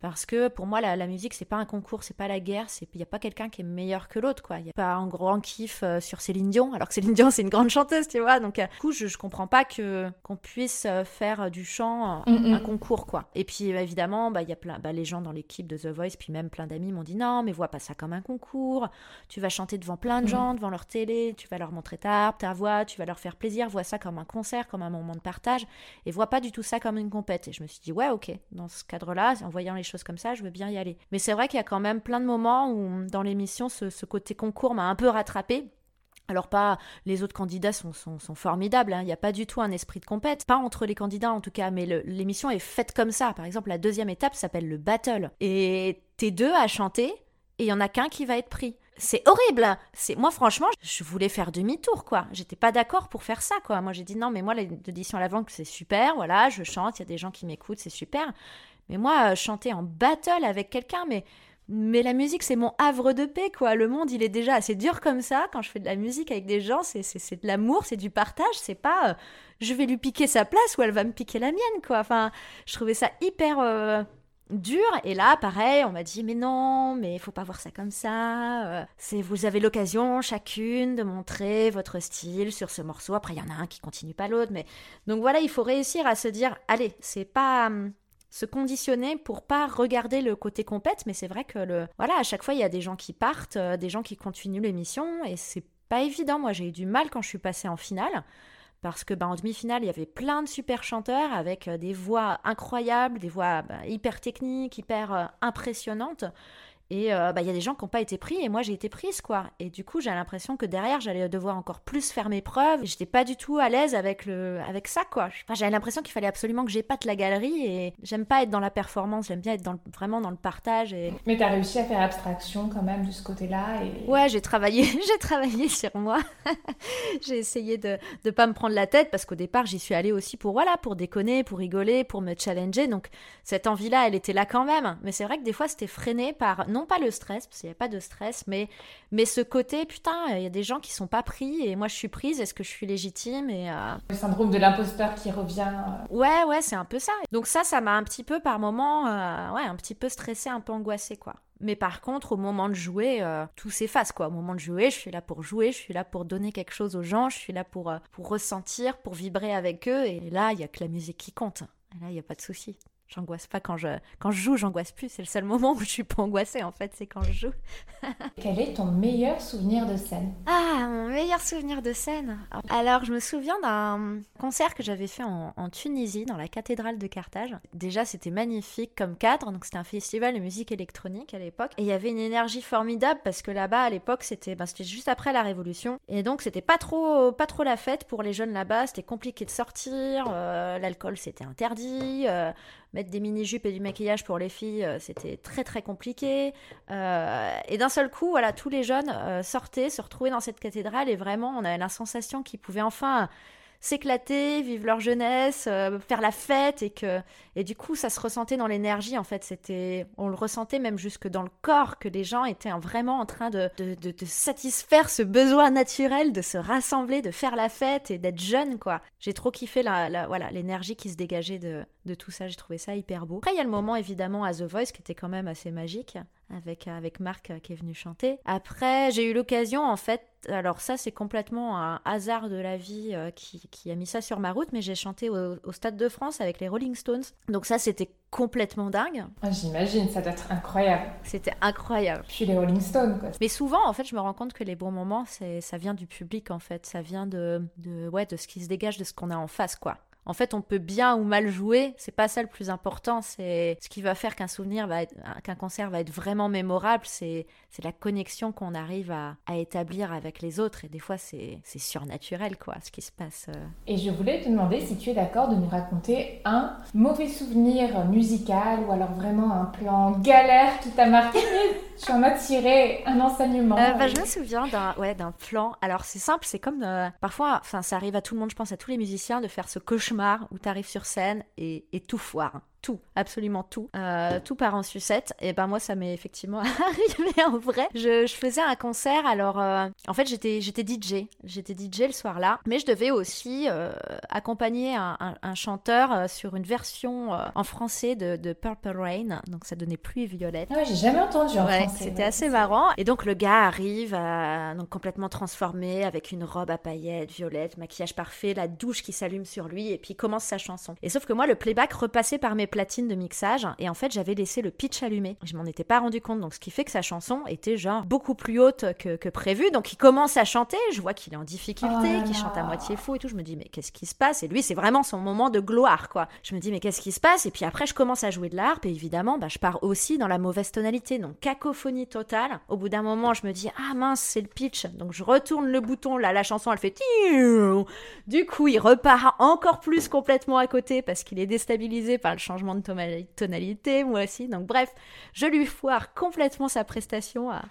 [0.01, 2.67] Parce que pour moi, la, la musique, c'est pas un concours, c'est pas la guerre,
[2.81, 4.59] il n'y a pas quelqu'un qui est meilleur que l'autre, quoi.
[4.59, 7.31] Il n'y a pas un grand kiff euh, sur Céline Dion, alors que Céline Dion,
[7.31, 8.41] c'est une grande chanteuse, tu vois.
[8.41, 12.23] Donc, euh, du coup, je, je comprends pas que qu'on puisse euh, faire du chant
[12.27, 12.55] Mm, mm.
[12.55, 13.29] un concours, quoi.
[13.35, 15.77] Et puis, euh, évidemment, bah, il y a plein, bah, les gens dans l'équipe de
[15.77, 18.23] The Voice, puis même plein d'amis m'ont dit non, mais vois pas ça comme un
[18.23, 18.89] concours.
[19.29, 20.31] Tu vas chanter devant plein de Mhm.
[20.31, 23.19] gens, devant leur télé, tu vas leur montrer ta harpe, ta voix, tu vas leur
[23.19, 23.69] faire plaisir.
[23.69, 25.67] Vois ça comme un concert, comme un moment de partage,
[26.07, 27.49] et vois pas du tout ça comme une compète.
[27.49, 30.19] Et je me suis dit ouais, ok, dans ce cadre-là, en voyant les choses comme
[30.19, 30.97] ça, je veux bien y aller.
[31.13, 33.91] Mais c'est vrai qu'il y a quand même plein de moments où dans l'émission, ce,
[33.91, 35.67] ce côté concours m'a un peu rattrapé.
[36.31, 39.03] Alors pas, les autres candidats sont, sont, formidables, hein.
[39.03, 41.41] il n'y a pas du tout un esprit de compète, pas entre les candidats en
[41.41, 43.33] tout cas, mais l'émission est faite comme ça.
[43.33, 45.33] Par exemple, la deuxième étape s'appelle le battle.
[45.41, 47.13] Et t'es deux à chanter,
[47.59, 48.77] et il y en a qu'un qui va être pris.
[48.97, 49.67] C'est horrible.
[49.93, 52.27] C'est moi franchement, je voulais faire demi-tour quoi.
[52.33, 53.81] J'étais pas d'accord pour faire ça quoi.
[53.81, 57.03] Moi j'ai dit non mais moi l'édition à l'avant c'est super, voilà, je chante, il
[57.03, 58.33] y a des gens qui m'écoutent, c'est super.
[58.91, 61.25] Mais moi euh, chanter en battle avec quelqu'un mais
[61.73, 63.77] mais la musique, c'est mon havre de paix, quoi.
[63.77, 65.47] Le monde, il est déjà assez dur comme ça.
[65.53, 67.01] Quand je fais de la musique avec des gens, c'est,
[67.41, 68.55] de l'amour, c'est du partage.
[68.55, 69.15] C'est pas euh,
[69.61, 72.01] je vais lui piquer sa place ou elle va me piquer la mienne, quoi.
[72.01, 72.33] Enfin,
[72.67, 74.03] je trouvais ça hyper euh,
[74.51, 74.83] dur.
[75.05, 77.93] Et là, pareil, on m'a dit mais non, mais il faut pas voir ça comme
[77.93, 78.87] ça.
[79.13, 83.15] Vous avez l'occasion chacune de montrer votre style sur ce morceau.
[83.15, 84.67] Après, il y en a un qui continue pas l'autre, mais
[85.07, 87.93] donc voilà, il faut réussir à se dire allez, c'est pas hum,
[88.31, 92.23] se conditionner pour pas regarder le côté compète, mais c'est vrai que le voilà, à
[92.23, 95.25] chaque fois il y a des gens qui partent, euh, des gens qui continuent l'émission
[95.25, 96.39] et c'est pas évident.
[96.39, 98.25] Moi, j'ai eu du mal quand je suis passée en finale
[98.81, 101.93] parce que bah, en demi-finale, il y avait plein de super chanteurs avec euh, des
[101.93, 106.25] voix incroyables, des voix bah, hyper techniques, hyper euh, impressionnantes.
[106.91, 108.63] Et euh, bah, il y a des gens qui n'ont pas été pris et moi
[108.63, 109.45] j'ai été prise quoi.
[109.61, 112.81] Et du coup j'ai l'impression que derrière j'allais devoir encore plus faire mes preuves.
[112.83, 115.27] J'étais pas du tout à l'aise avec le avec ça quoi.
[115.45, 118.61] Enfin, j'avais l'impression qu'il fallait absolument que j'épate la galerie et j'aime pas être dans
[118.61, 121.49] la performance, j'aime bien être dans le- vraiment dans le partage et Mais tu as
[121.49, 123.83] réussi à faire abstraction quand même de ce côté-là.
[123.85, 124.09] Et...
[124.11, 126.19] Ouais, j'ai travaillé, j'ai travaillé sur moi.
[127.23, 130.13] j'ai essayé de ne pas me prendre la tête parce qu'au départ, j'y suis allée
[130.13, 132.89] aussi pour voilà, pour déconner, pour rigoler, pour me challenger.
[132.89, 133.09] Donc
[133.45, 134.99] cette envie-là, elle était là quand même.
[135.03, 137.69] Mais c'est vrai que des fois, c'était freiné par non pas le stress, parce qu'il
[137.69, 138.69] n'y a pas de stress, mais
[139.13, 141.89] mais ce côté putain, il y a des gens qui sont pas pris et moi
[141.89, 142.41] je suis prise.
[142.41, 145.71] Est-ce que je suis légitime et euh, Le syndrome de l'imposteur qui revient.
[146.11, 147.13] euh, Ouais, ouais, c'est un peu ça.
[147.33, 150.49] Donc ça, ça m'a un petit peu par moment, euh, ouais, un petit peu stressée,
[150.51, 151.37] un peu angoissée, quoi.
[151.63, 154.29] Mais par contre, au moment de jouer, euh, tout s'efface, quoi.
[154.29, 156.73] Au moment de jouer, je suis là pour jouer, je suis là pour donner quelque
[156.73, 160.07] chose aux gens, je suis là pour, euh, pour ressentir, pour vibrer avec eux.
[160.07, 161.63] Et là, il y a que la musique qui compte.
[161.95, 162.79] Et là, il n'y a pas de souci.
[163.13, 163.89] J'angoisse pas quand je,
[164.21, 165.09] quand je joue, j'angoisse plus.
[165.09, 167.53] C'est le seul moment où je suis pas angoissée, en fait, c'est quand je joue.
[168.41, 170.33] Quel est ton meilleur souvenir de scène?
[170.47, 172.39] Ah, mon meilleur souvenir de scène.
[172.69, 176.99] Alors, je me souviens d'un concert que j'avais fait en, en Tunisie, dans la cathédrale
[176.99, 177.57] de Carthage.
[177.75, 179.51] Déjà, c'était magnifique comme cadre.
[179.51, 181.73] Donc, c'était un festival de musique électronique à l'époque.
[181.79, 185.09] Et il y avait une énergie formidable parce que là-bas, à l'époque, c'était ben, juste
[185.09, 185.99] après la Révolution.
[186.09, 188.87] Et donc, c'était pas trop, pas trop la fête pour les jeunes là-bas.
[188.87, 190.27] C'était compliqué de sortir.
[190.31, 192.27] euh, L'alcool, c'était interdit.
[192.29, 192.53] euh,
[192.93, 196.53] mettre des mini-jupes et du maquillage pour les filles, euh, c'était très très compliqué.
[196.91, 200.61] Euh, et d'un seul coup, voilà, tous les jeunes euh, sortaient, se retrouvaient dans cette
[200.61, 203.29] cathédrale et vraiment, on avait la sensation qu'ils pouvaient enfin
[203.81, 207.21] s'éclater, vivre leur jeunesse, euh, faire la fête et que
[207.57, 209.43] et du coup ça se ressentait dans l'énergie en fait.
[209.43, 213.27] C'était on le ressentait même jusque dans le corps que les gens étaient vraiment en
[213.27, 218.11] train de, de, de, satisfaire ce besoin naturel de se rassembler, de faire la fête
[218.11, 219.01] et d'être jeune quoi.
[219.19, 222.49] J'ai trop kiffé la, voilà l'énergie qui se dégageait de, de tout ça.
[222.49, 223.39] J'ai trouvé ça hyper beau.
[223.39, 225.71] Après il y a le moment évidemment à The Voice qui était quand même assez
[225.71, 226.19] magique
[226.57, 228.39] avec, avec Marc qui est venu chanter.
[228.45, 233.11] Après, j'ai eu l'occasion, en fait, alors ça c'est complètement un hasard de la vie
[233.13, 236.09] euh, qui, qui, a mis ça sur ma route, mais j'ai chanté au, Stade de
[236.09, 237.23] France avec les Rolling Stones.
[237.49, 239.25] Donc ça c'était complètement dingue.
[239.43, 241.05] Ah, J'imagine, ça doit être incroyable.
[241.25, 242.25] C'était incroyable.
[242.29, 243.31] Je suis les Rolling Stones quoi.
[243.41, 246.07] Mais souvent en fait je me rends compte que les bons moments ça vient du
[246.07, 249.13] public en fait, ça vient de, de, ouais, de ce qui se dégage de ce
[249.13, 249.99] qu'on a en face quoi.
[250.31, 253.77] En fait, on peut bien ou mal jouer, c'est pas ça le plus important, c'est
[253.81, 255.13] ce qui va faire qu'un souvenir va être,
[255.43, 260.41] qu'un concert va être vraiment mémorable, c'est, c'est la connexion qu'on arrive à, établir avec
[260.41, 263.47] les autres, et des fois c'est, surnaturel, quoi, ce qui se passe.
[263.49, 263.67] Euh.
[263.89, 268.05] Et je voulais te demander si tu es d'accord de nous raconter un mauvais souvenir
[268.05, 271.41] musical, ou alors vraiment un plan galère qui t'a marqué,
[272.01, 273.77] tu en as tiré un enseignement.
[273.77, 277.09] Euh, bah, je me souviens d'un, ouais, d'un plan, alors c'est simple, c'est comme, euh,
[277.21, 279.49] parfois, enfin ça arrive à tout le monde, je pense à tous les musiciens, de
[279.49, 280.20] faire ce cauchemar
[280.51, 284.75] où tu arrives sur scène et, et tout foire tout, absolument tout, euh, tout part
[284.75, 285.33] en sucette.
[285.41, 287.89] Et ben moi, ça m'est effectivement arrivé en vrai.
[287.95, 292.39] Je, faisais un concert, alors euh, en fait j'étais j'étais DJ, j'étais DJ le soir
[292.39, 293.93] là, mais je devais aussi euh,
[294.31, 300.27] accompagner un, chanteur sur une version en français de, Purple Rain, donc ça donnait pluie
[300.27, 300.71] violette.
[300.75, 302.89] Ah j'ai jamais entendu en ouais, C'était assez marrant.
[302.97, 304.17] Et donc le gars arrive,
[304.77, 309.45] donc complètement transformé, avec une robe à paillettes, violette, maquillage parfait, la douche qui s'allume
[309.45, 310.95] sur lui, et puis il commence sa chanson.
[311.03, 314.13] Et sauf que moi, le playback repassait par mes platine de mixage et en fait
[314.13, 315.37] j'avais laissé le pitch allumé.
[315.45, 318.05] Je m'en étais pas rendu compte donc ce qui fait que sa chanson était genre
[318.05, 319.71] beaucoup plus haute que, prévu.
[319.71, 322.63] Donc il commence à chanter, je vois qu'il est en difficulté, oh qu'il chante à
[322.63, 323.29] moitié faux et tout.
[323.29, 324.43] Je me dis mais qu'est-ce qui se passe?
[324.43, 326.29] Et lui c'est vraiment son moment de gloire quoi.
[326.43, 327.47] Je me dis mais qu'est-ce qui se passe?
[327.47, 330.19] Et puis après je commence à jouer de l'harpe et évidemment bah, je pars aussi
[330.19, 332.61] dans la mauvaise tonalité donc cacophonie totale.
[332.69, 335.67] Au bout d'un moment je me dis ah mince c'est le pitch donc je retourne
[335.67, 336.95] le bouton là la chanson elle fait
[338.27, 342.39] du coup il repart encore plus complètement à côté parce qu'il est déstabilisé par le
[342.39, 344.49] changement de tonalité, moi aussi.
[344.49, 344.93] Donc bref,
[345.33, 347.63] je lui foire complètement sa prestation à,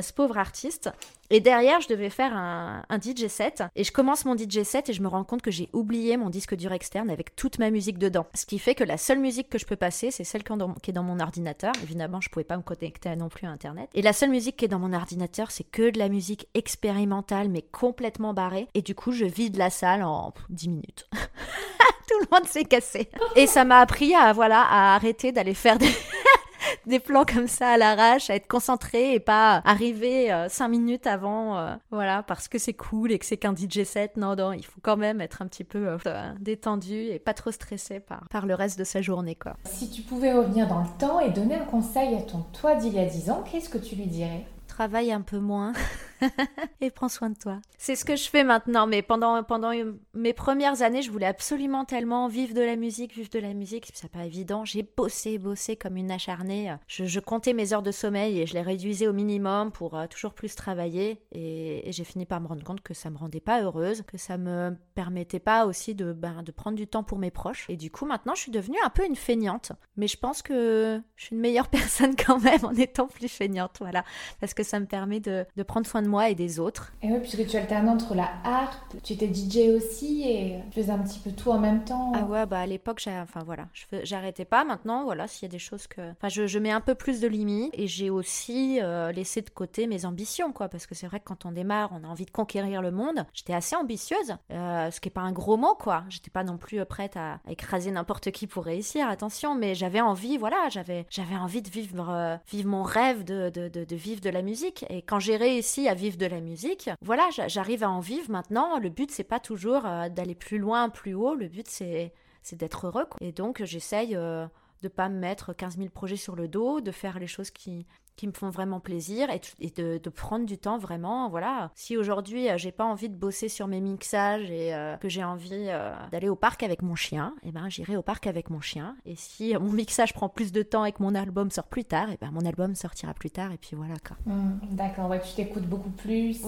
[0.00, 0.90] ce pauvre artiste.
[1.30, 3.62] Et derrière, je devais faire un, DJ set.
[3.76, 6.30] Et je commence mon DJ set et je me rends compte que j'ai oublié mon
[6.30, 8.26] disque dur externe avec toute ma musique dedans.
[8.34, 10.92] Ce qui fait que la seule musique que je peux passer, c'est celle qui est
[10.92, 11.72] dans mon ordinateur.
[11.82, 13.90] Évidemment, je pouvais pas me connecter non plus à Internet.
[13.94, 17.48] Et la seule musique qui est dans mon ordinateur, c'est que de la musique expérimentale,
[17.48, 18.68] mais complètement barrée.
[18.74, 21.08] Et du coup, je vide la salle en 10 minutes.
[22.20, 23.08] Tout le monde s'est cassé.
[23.36, 25.90] Et ça m'a appris à, voilà, à arrêter d'aller faire des...
[26.86, 31.06] des plans comme ça à l'arrache, à être concentré et pas arriver euh, cinq minutes
[31.06, 34.16] avant, euh, voilà, parce que c'est cool et que c'est qu'un DJ set.
[34.16, 37.50] Non, non, il faut quand même être un petit peu euh, détendu et pas trop
[37.50, 39.54] stressé par, par le reste de sa journée, quoi.
[39.64, 42.94] Si tu pouvais revenir dans le temps et donner un conseil à ton toi d'il
[42.94, 44.44] y a 10 ans, qu'est-ce que tu lui dirais?
[44.66, 45.72] Travaille un peu moins.
[46.80, 47.60] et prends soin de toi.
[47.76, 49.72] C'est ce que je fais maintenant, mais pendant, pendant
[50.14, 53.90] mes premières années, je voulais absolument tellement vivre de la musique, vivre de la musique,
[53.94, 54.64] c'est pas évident.
[54.64, 56.74] J'ai bossé, bossé comme une acharnée.
[56.86, 60.34] Je, comptais mes heures de sommeil et je les réduisais au minimum pour euh, toujours
[60.34, 61.20] plus travailler.
[61.32, 64.38] Et, j'ai fini par me rendre compte que ça me rendait pas heureuse, que ça
[64.38, 67.66] me permettait pas aussi de, ben, de prendre du temps pour mes proches.
[67.68, 69.72] Et du coup, maintenant, je suis devenue un peu une feignante.
[69.96, 73.76] Mais je pense que je suis une meilleure personne quand même en étant plus feignante,
[73.80, 74.04] voilà.
[74.40, 76.92] Parce que ça me permet de, de prendre soin de moi et des autres.
[77.02, 80.92] Et oui, puisque tu alternais entre la harpe, tu étais DJ aussi et tu faisais
[80.92, 82.12] un petit peu tout en même temps.
[82.14, 83.68] Ah ouais, bah à l'époque, enfin voilà,
[84.02, 84.64] j'arrêtais pas.
[84.64, 87.20] Maintenant, voilà, s'il y a des choses que, enfin, je, je, mets un peu plus
[87.20, 91.06] de limites et j'ai aussi euh, laissé de côté mes ambitions, quoi, parce que c'est
[91.06, 93.24] vrai que quand on démarre, on a envie de conquérir le monde.
[93.32, 96.04] J'étais assez ambitieuse, euh, ce qui est pas un gros mot, quoi.
[96.08, 100.36] J'étais pas non plus prête à, écraser n'importe qui pour réussir, attention, mais j'avais envie,
[100.36, 104.20] voilà, j'avais, j'avais envie de vivre, euh, vivre mon rêve de, de, de, de vivre
[104.20, 104.84] de la musique.
[104.90, 106.90] Et quand j'ai réussi à vivre de la musique.
[107.02, 108.78] Voilà, j'arrive à en vivre maintenant.
[108.78, 111.34] Le but, c'est pas toujours euh, d'aller plus loin, plus haut.
[111.34, 112.12] Le but, c'est
[112.52, 113.06] d'être heureux.
[113.20, 114.46] Et donc, j'essaye euh,
[114.82, 117.86] de pas me mettre 15 000 projets sur le dos, de faire les choses qui,
[118.18, 121.30] qui me font vraiment plaisir et, de, prendre du temps vraiment.
[121.30, 121.70] Voilà.
[121.74, 125.22] Si aujourd'hui euh, j'ai pas envie de bosser sur mes mixages et euh, que j'ai
[125.22, 128.50] envie euh, d'aller au parc avec mon chien, et eh ben j'irai au parc avec
[128.50, 128.96] mon chien.
[129.06, 132.10] Et si mon mixage prend plus de temps et que mon album sort plus tard,
[132.10, 134.16] et eh ben mon album sortira plus tard et puis voilà quoi.
[134.26, 136.42] Mmh, d'accord, ouais, tu t'écoutes beaucoup plus,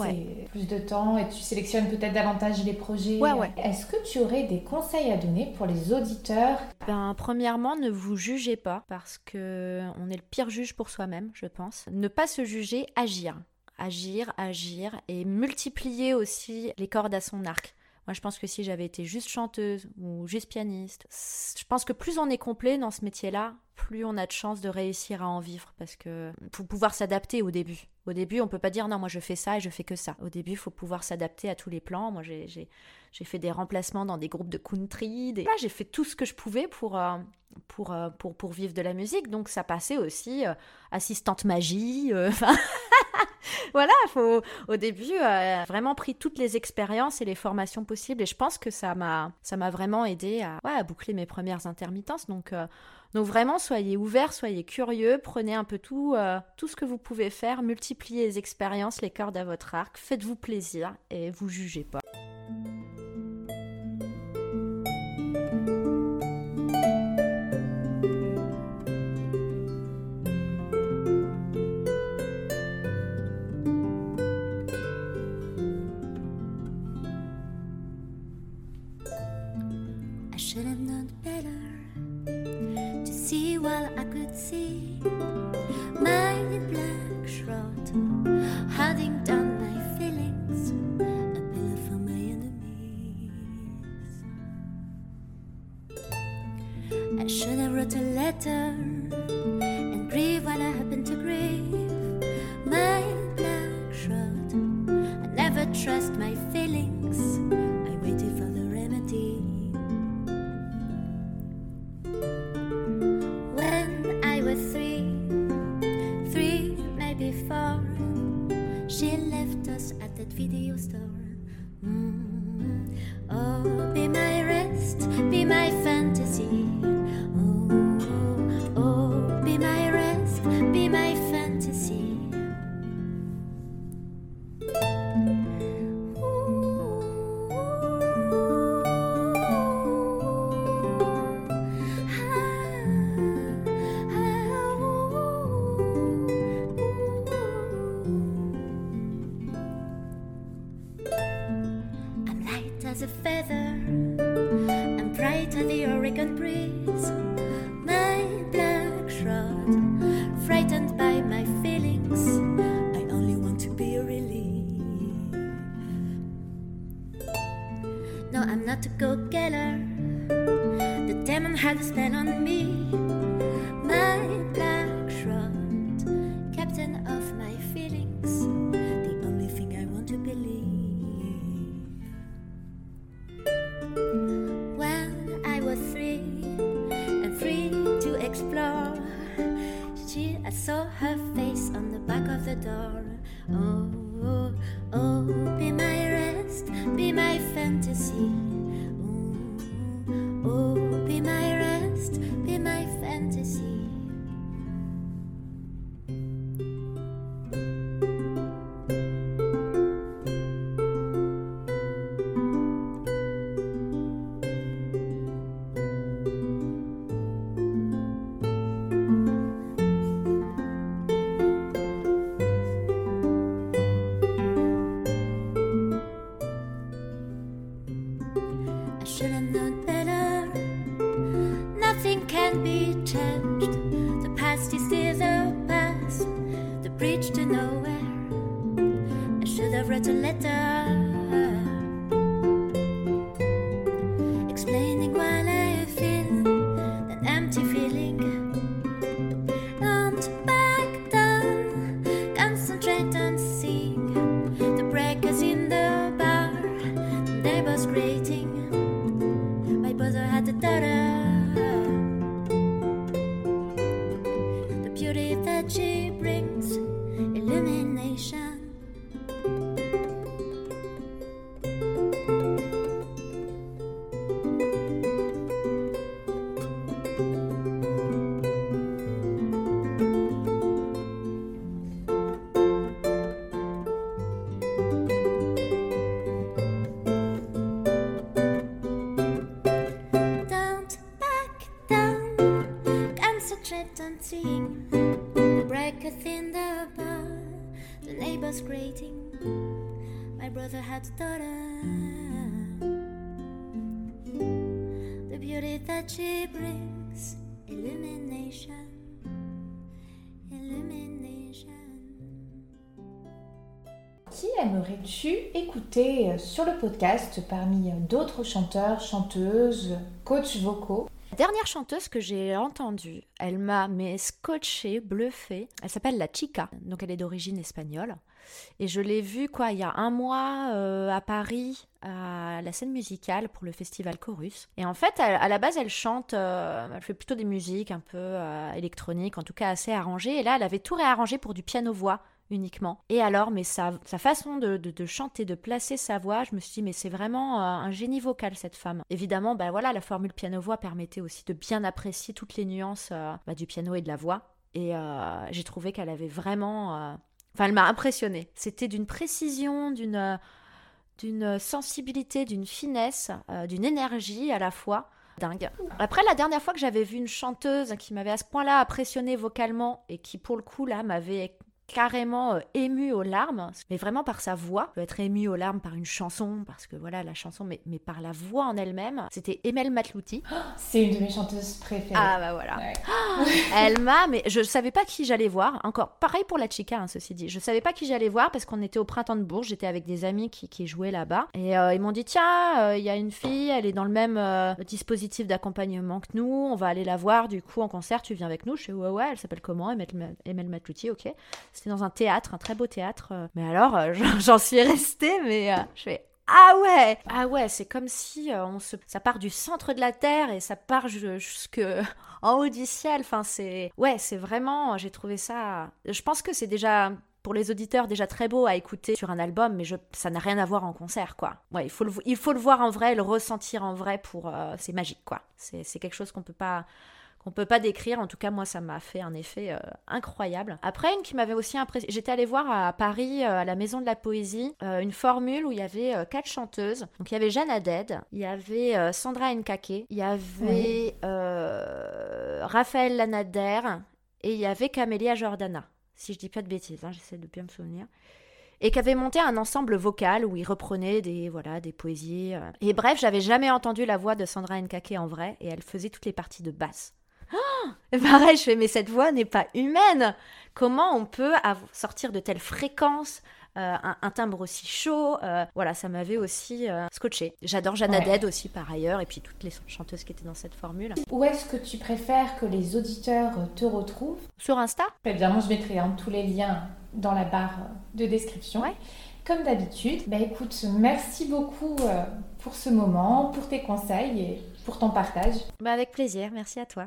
[0.51, 3.21] plus de temps et tu sélectionnes peut-être davantage les projets.
[3.21, 3.53] Ouais, ouais.
[3.63, 6.59] Est-ce que tu aurais des conseils à donner pour les auditeurs?
[6.89, 11.31] Ben premièrement, ne vous jugez pas parce que on est le pire juge pour soi-même,
[11.35, 11.60] je pense
[11.91, 13.37] ne pas se juger, agir.
[13.79, 17.75] Agir, agir et multiplier aussi les cordes à son arc.
[18.07, 21.07] Moi, je pense que si j'avais été juste chanteuse ou juste pianiste,
[21.57, 24.61] je pense que plus on est complet dans ce métier-là, plus on a de chances
[24.61, 27.89] de réussir à en vivre parce que faut pouvoir s'adapter au début.
[28.11, 29.95] Au début, on peut pas dire non, moi je fais ça et je fais que
[29.95, 30.17] ça.
[30.21, 32.11] Au début, il faut pouvoir s'adapter à tous les plans.
[32.11, 32.69] Moi, j'ai
[33.25, 35.33] fait des remplacements dans des groupes de country.
[35.61, 37.19] J'ai fait tout ce que je pouvais pour, euh,
[37.69, 39.31] pour, euh, pour, pour, vivre de la musique.
[39.31, 40.55] Donc, ça passait aussi euh,
[40.91, 42.13] assistante magie.
[43.73, 43.93] voilà,
[44.69, 45.17] au début
[45.69, 48.23] vraiment pris toutes les expériences et les formations possibles.
[48.23, 52.27] Et je pense que ça m'a ça m'a vraiment aidé à, boucler mes premières intermittences.
[52.27, 52.53] Donc
[53.15, 56.99] donc vraiment, soyez ouverts, soyez curieux, prenez un peu tout, euh, tout ce que vous
[56.99, 61.85] pouvez faire, multipliez les expériences, les cordes à votre arc, faites-vous plaisir et vous jugez
[61.85, 62.01] pas.
[120.41, 121.01] video store.
[121.85, 122.25] Mm
[122.57, 122.97] -hmm.
[123.29, 124.99] Oh, be my rest,
[125.31, 126.90] be my fantasy.
[203.31, 203.70] to see.
[314.31, 321.11] Qui aimerais-tu écouter euh, sur le podcast parmi euh, d'autres chanteurs, chanteuses, coachs vocaux?
[321.33, 325.69] La dernière chanteuse que j'ai entendue, elle m'a mais scotchée, bluffée.
[325.83, 328.17] Elle s'appelle La Chica, donc elle est d'origine espagnole.
[328.79, 332.73] Et je l'ai vue quoi, il y a un mois euh, à Paris à la
[332.73, 334.69] scène musicale pour le festival Chorus.
[334.77, 338.01] Et en fait, à la base, elle chante, euh, elle fait plutôt des musiques un
[338.01, 340.39] peu euh, électroniques, en tout cas assez arrangées.
[340.39, 342.21] Et là, elle avait tout réarrangé pour du piano-voix
[342.51, 343.05] uniquement.
[343.09, 346.75] Et alors, mais sa, sa façon de, chanter, de placer sa voix, je me suis
[346.75, 349.03] dit, mais c'est vraiment euh, un génie vocal, cette femme.
[349.11, 353.55] Évidemment, bah voilà, la formule piano-voix permettait aussi de bien apprécier toutes les nuances bah,
[353.55, 354.55] du piano et de la voix.
[354.75, 354.93] Et
[355.51, 357.19] j'ai trouvé qu'elle avait vraiment...
[357.55, 358.49] Enfin, elle m'a impressionnée.
[358.55, 360.39] C'était d'une précision, d'une
[361.21, 363.31] d'une sensibilité, d'une finesse,
[363.69, 365.09] d'une énergie à la fois
[365.39, 365.71] dingue.
[365.99, 369.37] Après, la dernière fois que j'avais vu une chanteuse qui m'avait à ce point-là impressionnée
[369.37, 371.57] vocalement et qui, pour le coup, là, m'avait
[371.93, 374.91] carrément euh, ému aux larmes, mais vraiment par sa voix.
[374.95, 377.99] peut être ému aux larmes par une chanson, parce que voilà, la chanson, mais, mais
[377.99, 379.27] par la voix en elle-même.
[379.31, 380.43] C'était Emel Matlouti.
[380.77, 382.15] C'est une de mes chanteuses préférées.
[382.15, 382.79] Ah bah voilà.
[383.77, 385.81] elle m'a, mais je savais pas qui j'allais voir.
[385.85, 387.49] Encore, pareil pour la chica, hein, ceci dit.
[387.49, 390.05] Je savais pas qui j'allais voir parce qu'on était au printemps de Bourges, j'étais avec
[390.05, 391.49] des amis qui, qui jouaient là-bas.
[391.55, 394.05] Et euh, ils m'ont dit, tiens, euh, il y a une fille, elle est dans
[394.05, 394.41] le même
[394.87, 398.47] dispositif d'accompagnement que nous, on va aller la voir du coup en concert, tu viens
[398.47, 398.77] avec nous.
[398.77, 399.91] Je fais, ouais, ouais, elle s'appelle comment?
[400.45, 401.33] Emel Matlouti, ok.
[401.81, 403.29] C'était dans un théâtre, un très beau théâtre.
[403.33, 403.49] Euh.
[403.55, 407.87] Mais alors, euh, j'en suis restée, mais euh, je fais ah ouais Ah ouais, c'est
[407.87, 408.97] comme si on se...
[409.07, 411.81] ça part du centre de la Terre et ça part jusque
[412.43, 413.23] en haut du ciel.
[413.23, 413.91] Enfin, c'est...
[413.97, 414.99] Ouais, c'est vraiment...
[414.99, 415.91] J'ai trouvé ça...
[416.05, 417.13] Je pense que c'est déjà...
[417.43, 419.97] Pour les auditeurs, déjà très beau à écouter sur un album, mais je...
[420.13, 421.57] ça n'a rien à voir en concert, quoi.
[421.73, 424.53] Ouais, il faut le, il faut le voir en vrai, le ressentir en vrai pour...
[424.77, 425.41] C'est magique, quoi.
[425.57, 426.85] C'est quelque chose qu'on peut pas
[427.43, 428.21] qu'on peut pas décrire.
[428.21, 430.79] En tout cas, moi, ça m'a fait un effet euh, incroyable.
[430.83, 434.01] Après, une qui m'avait aussi impressionné, j'étais allée voir à Paris, euh, à la Maison
[434.01, 437.07] de la Poésie, euh, une formule où il y avait quatre chanteuses.
[437.19, 441.15] Donc, il y avait Jeanne Haddad, il y avait Sandra Nkake, il y avait
[442.63, 443.81] Raphaël Lanader
[444.43, 445.85] et il y avait Camélia Jordana.
[446.15, 448.07] Si je dis pas de bêtises, hein, j'essaie de bien me souvenir
[448.83, 452.55] et qui avait monté un ensemble vocal où il reprenait des voilà des poésies.
[452.81, 456.09] Et bref, j'avais jamais entendu la voix de Sandra Nkake en vrai et elle faisait
[456.09, 457.13] toutes les parties de basse.
[457.87, 460.35] Oh pareil, je fais, mais cette voix n'est pas humaine.
[460.75, 461.53] Comment on peut
[461.93, 463.43] sortir de telles fréquences
[463.77, 465.39] euh, un, timbre aussi chaud.
[465.43, 467.55] Euh, voilà, ça m'avait aussi euh, scotché.
[467.63, 468.45] J'adore Jeanne ouais.
[468.45, 471.15] aussi par ailleurs, et puis toutes les chanteuses qui étaient dans cette formule.
[471.31, 474.41] Où est-ce que tu préfères que les auditeurs te retrouvent?
[474.59, 477.79] Sur Insta Évidemment, je mettrai hein, tous les liens dans la barre
[478.15, 478.83] de description.
[479.47, 481.97] Comme d'habitude, bah écoute, merci beaucoup
[482.59, 485.55] pour ce moment, pour tes conseils et pour ton partage.
[485.81, 487.07] Bah avec plaisir, merci à toi.